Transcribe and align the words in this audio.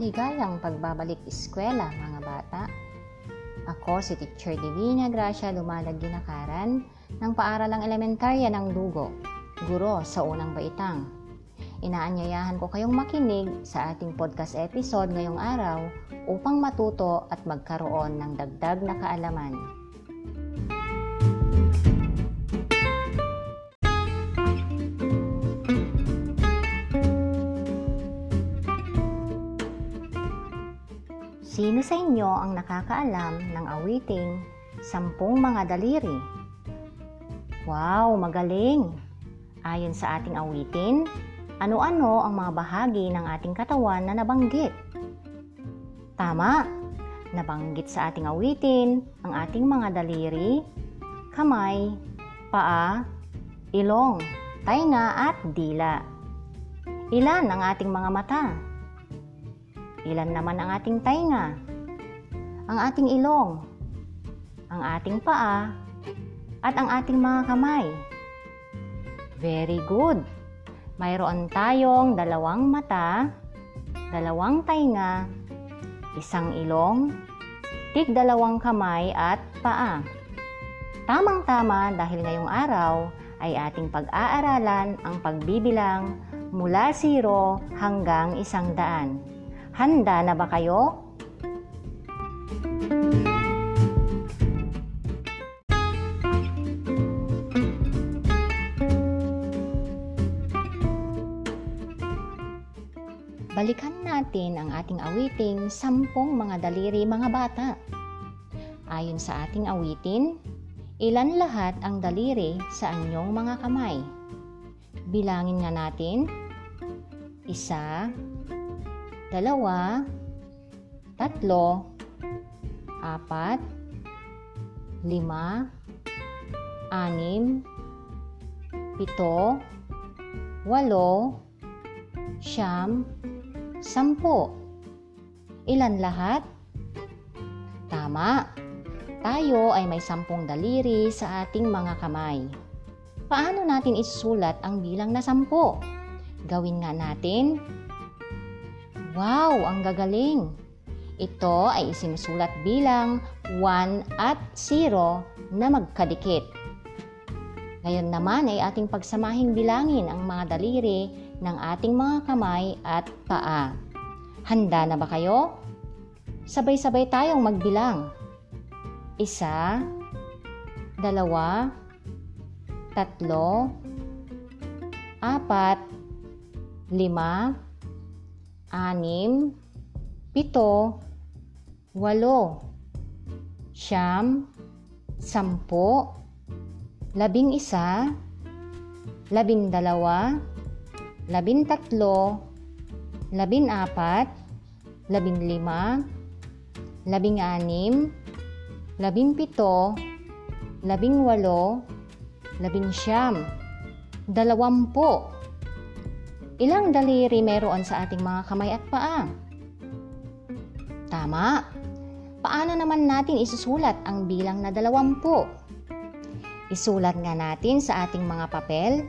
Maligayang 0.00 0.64
pagbabalik 0.64 1.20
eskwela 1.28 1.92
mga 1.92 2.24
bata. 2.24 2.64
Ako 3.68 4.00
si 4.00 4.16
Teacher 4.16 4.56
Divina 4.56 5.12
Gracia 5.12 5.52
Lumalag 5.52 6.00
Ginakaran 6.00 6.88
ng 7.20 7.32
Paaralang 7.36 7.84
Elementarya 7.84 8.48
ng 8.48 8.72
Dugo, 8.72 9.12
guro 9.68 10.00
sa 10.00 10.24
unang 10.24 10.56
baitang. 10.56 11.04
Inaanyayahan 11.84 12.56
ko 12.56 12.72
kayong 12.72 12.96
makinig 12.96 13.52
sa 13.60 13.92
ating 13.92 14.16
podcast 14.16 14.56
episode 14.56 15.12
ngayong 15.12 15.36
araw 15.36 15.84
upang 16.32 16.64
matuto 16.64 17.28
at 17.28 17.44
magkaroon 17.44 18.16
ng 18.16 18.40
dagdag 18.40 18.80
na 18.80 18.96
kaalaman. 18.96 19.52
Sino 31.60 31.84
sa 31.84 31.92
inyo 31.92 32.24
ang 32.24 32.56
nakakaalam 32.56 33.52
ng 33.52 33.66
awiting 33.68 34.40
Sampung 34.80 35.44
Mga 35.44 35.68
Daliri? 35.68 36.16
Wow, 37.68 38.16
magaling! 38.16 38.88
Ayon 39.68 39.92
sa 39.92 40.16
ating 40.16 40.40
awitin, 40.40 41.04
ano-ano 41.60 42.24
ang 42.24 42.32
mga 42.40 42.56
bahagi 42.56 43.12
ng 43.12 43.28
ating 43.36 43.52
katawan 43.52 44.08
na 44.08 44.16
nabanggit? 44.16 44.72
Tama! 46.16 46.64
Nabanggit 47.36 47.92
sa 47.92 48.08
ating 48.08 48.24
awitin 48.24 49.04
ang 49.20 49.36
ating 49.44 49.68
mga 49.68 50.00
daliri, 50.00 50.64
kamay, 51.36 51.92
paa, 52.48 53.04
ilong, 53.76 54.16
tainga 54.64 55.28
at 55.28 55.36
dila. 55.52 56.00
Ilan 57.12 57.52
ang 57.52 57.60
ating 57.60 57.92
mga 57.92 58.08
mata? 58.08 58.69
Ilan 60.08 60.32
naman 60.32 60.56
ang 60.56 60.72
ating 60.80 61.04
tainga? 61.04 61.52
Ang 62.70 62.78
ating 62.78 63.08
ilong, 63.20 63.60
ang 64.72 64.82
ating 64.96 65.20
paa, 65.20 65.74
at 66.64 66.74
ang 66.76 66.88
ating 66.88 67.20
mga 67.20 67.40
kamay. 67.50 67.84
Very 69.40 69.80
good. 69.84 70.24
Mayroon 71.00 71.48
tayong 71.48 72.16
dalawang 72.16 72.68
mata, 72.68 73.28
dalawang 74.12 74.64
tainga, 74.64 75.24
isang 76.16 76.52
ilong, 76.56 77.12
tig 77.96 78.12
dalawang 78.12 78.60
kamay 78.60 79.12
at 79.16 79.40
paa. 79.60 80.00
Tamang-tama 81.08 81.90
dahil 81.96 82.20
ngayong 82.22 82.48
araw 82.48 82.94
ay 83.40 83.56
ating 83.56 83.88
pag-aaralan 83.88 85.00
ang 85.00 85.16
pagbibilang 85.24 86.14
mula 86.52 86.92
0 86.92 87.60
hanggang 87.80 88.36
isang 88.36 88.76
daan. 88.76 89.39
Handa 89.74 90.26
na 90.26 90.34
ba 90.34 90.50
kayo? 90.50 91.10
Balikan 103.50 103.92
natin 104.00 104.56
ang 104.56 104.72
ating 104.72 105.04
awiting 105.04 105.68
Sampung 105.68 106.32
Mga 106.32 106.64
Daliri 106.64 107.04
Mga 107.04 107.28
Bata. 107.28 107.76
Ayon 108.88 109.20
sa 109.20 109.44
ating 109.44 109.68
awitin, 109.68 110.40
ilan 110.96 111.36
lahat 111.36 111.76
ang 111.84 112.00
daliri 112.00 112.56
sa 112.72 112.88
anyong 112.88 113.36
mga 113.36 113.60
kamay? 113.60 114.00
Bilangin 115.12 115.60
nga 115.60 115.76
natin. 115.76 116.24
Isa, 117.44 118.08
dalawa, 119.30 120.02
tatlo, 121.14 121.86
apat, 122.98 123.62
lima, 125.06 125.70
anim, 126.90 127.62
pito, 128.98 129.62
walo, 130.66 131.38
siyam, 132.42 133.06
sampo. 133.78 134.50
Ilan 135.70 136.02
lahat? 136.02 136.42
Tama. 137.86 138.50
Tayo 139.20 139.70
ay 139.70 139.86
may 139.86 140.02
sampung 140.02 140.48
daliri 140.48 141.12
sa 141.14 141.46
ating 141.46 141.70
mga 141.70 142.02
kamay. 142.02 142.50
Paano 143.30 143.62
natin 143.62 143.94
isusulat 143.94 144.58
ang 144.66 144.82
bilang 144.82 145.14
na 145.14 145.22
sampo? 145.22 145.78
Gawin 146.50 146.82
nga 146.82 146.90
natin 146.90 147.60
Wow, 149.10 149.66
ang 149.66 149.82
gagaling! 149.82 150.54
Ito 151.18 151.66
ay 151.66 151.90
isinusulat 151.90 152.62
bilang 152.62 153.18
1 153.58 154.06
at 154.14 154.38
0 154.54 155.26
na 155.50 155.66
magkadikit. 155.66 156.46
Ngayon 157.82 158.06
naman 158.06 158.46
ay 158.46 158.62
ating 158.62 158.86
pagsamahing 158.86 159.50
bilangin 159.50 160.06
ang 160.06 160.22
mga 160.22 160.54
daliri 160.54 161.10
ng 161.42 161.56
ating 161.58 161.90
mga 161.90 162.16
kamay 162.22 162.78
at 162.86 163.10
paa. 163.26 163.74
Handa 164.46 164.86
na 164.86 164.94
ba 164.94 165.10
kayo? 165.10 165.58
Sabay-sabay 166.46 167.10
tayong 167.10 167.42
magbilang. 167.42 168.14
Isa, 169.18 169.82
dalawa, 171.02 171.66
tatlo, 172.94 173.74
apat, 175.18 175.82
lima, 176.94 177.58
anim, 178.70 179.50
pito, 180.30 181.02
walo, 181.94 182.62
siyam, 183.74 184.46
sampo, 185.18 186.14
labing 187.18 187.50
isa, 187.50 188.14
labing 189.34 189.74
dalawa, 189.74 190.38
labing 191.26 191.66
tatlo, 191.66 192.38
labing 193.34 193.66
apat, 193.70 194.30
labing 195.10 195.50
lima, 195.50 196.06
labing 197.10 197.42
anim, 197.42 198.14
labing 199.02 199.34
pito, 199.34 199.98
labing 200.86 201.26
walo, 201.26 201.82
labing 202.62 202.94
siyam, 202.94 203.42
dalawampu, 204.30 205.26
Ilang 206.60 206.92
daliri 206.92 207.40
meron 207.40 207.80
sa 207.88 208.04
ating 208.04 208.20
mga 208.20 208.44
kamay 208.44 208.76
at 208.76 208.84
paa? 208.92 209.24
Tama. 211.08 211.64
Paano 212.44 212.76
naman 212.76 213.08
natin 213.08 213.40
isusulat 213.40 213.96
ang 214.04 214.28
bilang 214.28 214.60
na 214.60 214.68
dalawampu? 214.68 215.48
Isulat 216.68 217.16
nga 217.16 217.32
natin 217.32 217.80
sa 217.80 218.04
ating 218.04 218.28
mga 218.28 218.52
papel. 218.52 219.08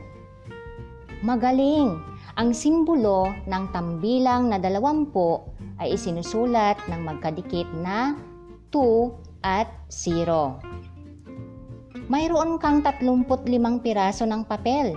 Magaling! 1.20 2.00
Ang 2.40 2.56
simbolo 2.56 3.28
ng 3.44 3.64
tambilang 3.76 4.48
na 4.48 4.56
dalawampu 4.56 5.44
ay 5.76 5.92
isinusulat 5.92 6.80
ng 6.88 7.04
magkadikit 7.04 7.68
na 7.84 8.16
2 8.72 9.44
at 9.44 9.68
0. 9.92 10.56
Mayroon 12.08 12.56
kang 12.56 12.80
35 12.80 13.84
piraso 13.84 14.24
ng 14.24 14.40
papel 14.48 14.96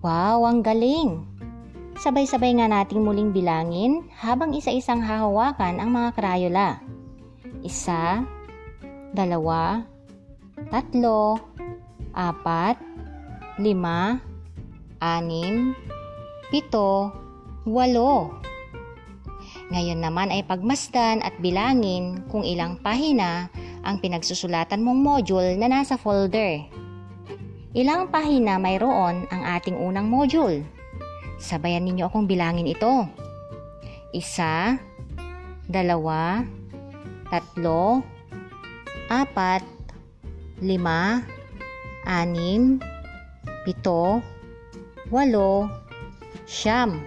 Wow, 0.00 0.48
ang 0.48 0.64
galing! 0.64 1.28
Sabay-sabay 2.00 2.56
nga 2.56 2.72
nating 2.72 3.04
muling 3.04 3.36
bilangin 3.36 4.08
habang 4.16 4.56
isa-isang 4.56 5.04
hahawakan 5.04 5.76
ang 5.76 5.92
mga 5.92 6.16
krayola. 6.16 6.80
Isa, 7.60 8.24
dalawa, 9.12 9.84
tatlo, 10.72 11.36
apat, 12.16 12.80
lima, 13.60 14.16
anim, 15.04 15.76
pito, 16.48 17.12
walo. 17.68 18.40
Ngayon 19.68 20.00
naman 20.00 20.32
ay 20.32 20.48
pagmasdan 20.48 21.20
at 21.20 21.36
bilangin 21.44 22.24
kung 22.32 22.40
ilang 22.40 22.80
pahina 22.80 23.52
ang 23.84 24.00
pinagsusulatan 24.00 24.80
mong 24.80 24.96
module 24.96 25.60
na 25.60 25.68
nasa 25.68 26.00
folder. 26.00 26.64
Ilang 27.70 28.10
pahina 28.10 28.58
mayroon 28.58 29.30
ang 29.30 29.42
ating 29.46 29.78
unang 29.78 30.10
module? 30.10 30.66
Sabayan 31.38 31.86
ninyo 31.86 32.10
akong 32.10 32.26
bilangin 32.26 32.66
ito. 32.66 33.06
isa, 34.10 34.74
dalawa, 35.70 36.42
tatlo, 37.30 38.02
apat, 39.06 39.62
lima, 40.58 41.22
anim, 42.10 42.82
pito, 43.62 44.18
walo, 45.14 45.70
siyam, 46.50 46.98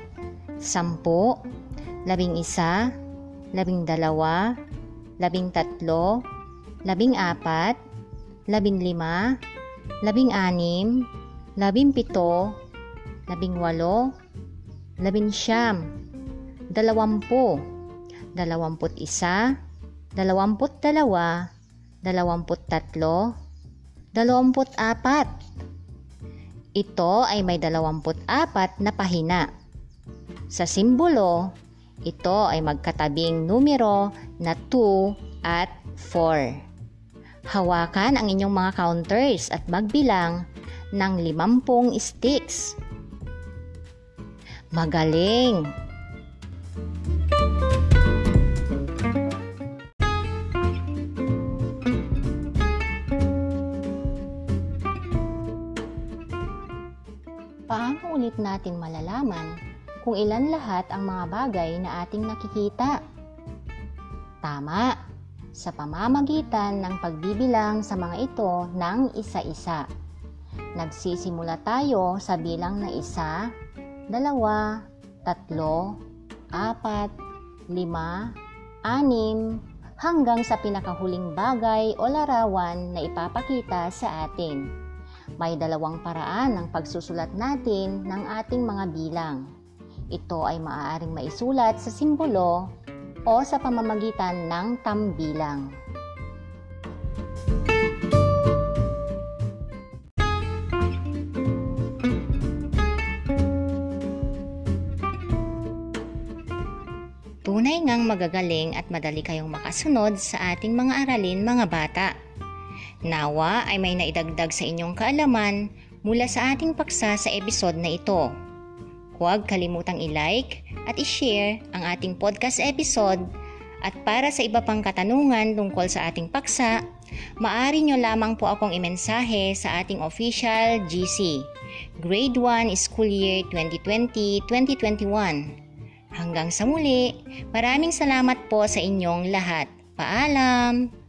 sampu, 0.63 1.35
labing 2.07 2.39
isa, 2.39 2.87
labing 3.51 3.83
dalawa, 3.83 4.55
labing 5.19 5.51
tatlo, 5.51 6.23
labing 6.87 7.19
apat, 7.19 7.75
labing 8.47 8.79
lima, 8.79 9.35
labing 10.03 10.31
anim, 10.35 11.07
labing 11.55 11.95
pito, 11.95 12.51
labing 13.29 13.57
walo, 13.57 14.11
labing 14.99 15.31
siyam, 15.31 15.87
dalawampu, 16.73 17.61
dalawamput 18.33 18.93
isa, 18.97 19.55
dalawamput 20.17 20.81
dalawa, 20.81 21.49
dalawamput 22.01 22.59
tatlo, 22.67 23.37
dalawamput 24.11 24.69
apat. 24.75 25.29
Ito 26.73 27.29
ay 27.29 27.45
may 27.45 27.61
dalawamput 27.61 28.17
apat 28.25 28.81
na 28.81 28.89
pahina. 28.89 29.53
Sa 30.49 30.65
simbolo, 30.65 31.53
ito 32.01 32.49
ay 32.49 32.65
magkatabing 32.65 33.45
numero 33.45 34.09
na 34.41 34.57
2 34.69 35.45
at 35.45 35.69
4. 35.95 36.72
Hawakan 37.43 38.15
ang 38.15 38.31
inyong 38.31 38.55
mga 38.55 38.71
counters 38.79 39.51
at 39.51 39.67
magbilang 39.67 40.47
ng 40.95 41.13
50 41.19 41.99
sticks. 41.99 42.79
Magaling! 44.71 45.67
Paano 57.67 58.15
ulit 58.15 58.39
natin 58.39 58.79
malalaman 58.79 59.59
kung 60.07 60.15
ilan 60.15 60.47
lahat 60.47 60.87
ang 60.95 61.11
mga 61.11 61.23
bagay 61.27 61.69
na 61.83 62.07
ating 62.07 62.23
nakikita? 62.23 63.03
Tama, 64.39 65.12
sa 65.53 65.69
pamamagitan 65.69 66.81
ng 66.81 66.97
pagbibilang 66.97 67.85
sa 67.85 67.93
mga 67.93 68.25
ito 68.25 68.65
ng 68.73 69.13
isa-isa. 69.13 69.85
Nagsisimula 70.73 71.61
tayo 71.61 72.17
sa 72.17 72.33
bilang 72.41 72.81
na 72.81 72.89
isa, 72.89 73.53
dalawa, 74.09 74.81
tatlo, 75.21 76.01
apat, 76.49 77.13
lima, 77.69 78.33
anim, 78.81 79.61
hanggang 80.01 80.41
sa 80.41 80.57
pinakahuling 80.57 81.37
bagay 81.37 81.93
o 82.01 82.09
larawan 82.09 82.97
na 82.97 83.05
ipapakita 83.05 83.93
sa 83.93 84.25
atin. 84.25 84.65
May 85.37 85.53
dalawang 85.53 86.01
paraan 86.01 86.57
ng 86.57 86.67
pagsusulat 86.73 87.29
natin 87.37 88.01
ng 88.09 88.21
ating 88.41 88.65
mga 88.65 88.85
bilang. 88.89 89.45
Ito 90.09 90.49
ay 90.49 90.57
maaaring 90.57 91.13
maisulat 91.13 91.77
sa 91.77 91.93
simbolo 91.93 92.73
o 93.23 93.43
sa 93.43 93.59
pamamagitan 93.59 94.51
ng 94.51 94.67
tambilang. 94.83 95.71
Tunay 107.43 107.83
ngang 107.83 108.07
magagaling 108.07 108.71
at 108.79 108.87
madali 108.87 109.19
kayong 109.19 109.51
makasunod 109.51 110.15
sa 110.15 110.55
ating 110.55 110.73
mga 110.73 111.03
aralin 111.03 111.43
mga 111.43 111.65
bata. 111.67 112.07
Nawa 113.03 113.67
ay 113.67 113.83
may 113.83 113.99
naidagdag 113.99 114.55
sa 114.55 114.63
inyong 114.63 114.95
kaalaman 114.95 115.67
mula 116.07 116.23
sa 116.27 116.55
ating 116.55 116.71
paksa 116.71 117.19
sa 117.19 117.29
episode 117.31 117.75
na 117.75 117.99
ito. 117.99 118.31
Huwag 119.21 119.45
kalimutang 119.45 120.01
i-like 120.01 120.65
at 120.89 120.97
i-share 120.97 121.61
ang 121.71 121.85
ating 121.85 122.17
podcast 122.17 122.57
episode 122.57 123.21
at 123.83 123.91
para 124.07 124.31
sa 124.31 124.47
iba 124.47 124.63
pang 124.63 124.79
katanungan 124.79 125.59
tungkol 125.59 125.91
sa 125.91 126.07
ating 126.07 126.31
paksa, 126.31 126.87
maaari 127.35 127.83
nyo 127.83 127.99
lamang 127.99 128.39
po 128.39 128.47
akong 128.47 128.71
imensahe 128.71 129.51
sa 129.53 129.83
ating 129.83 129.99
official 129.99 130.79
GC, 130.87 131.43
Grade 131.99 132.39
1 132.39 132.71
School 132.79 133.11
Year 133.11 133.43
2020-2021. 133.51 135.03
Hanggang 136.15 136.47
sa 136.47 136.63
muli, 136.63 137.11
maraming 137.51 137.91
salamat 137.91 138.47
po 138.47 138.63
sa 138.71 138.79
inyong 138.79 139.33
lahat. 139.35 139.67
Paalam! 139.99 141.02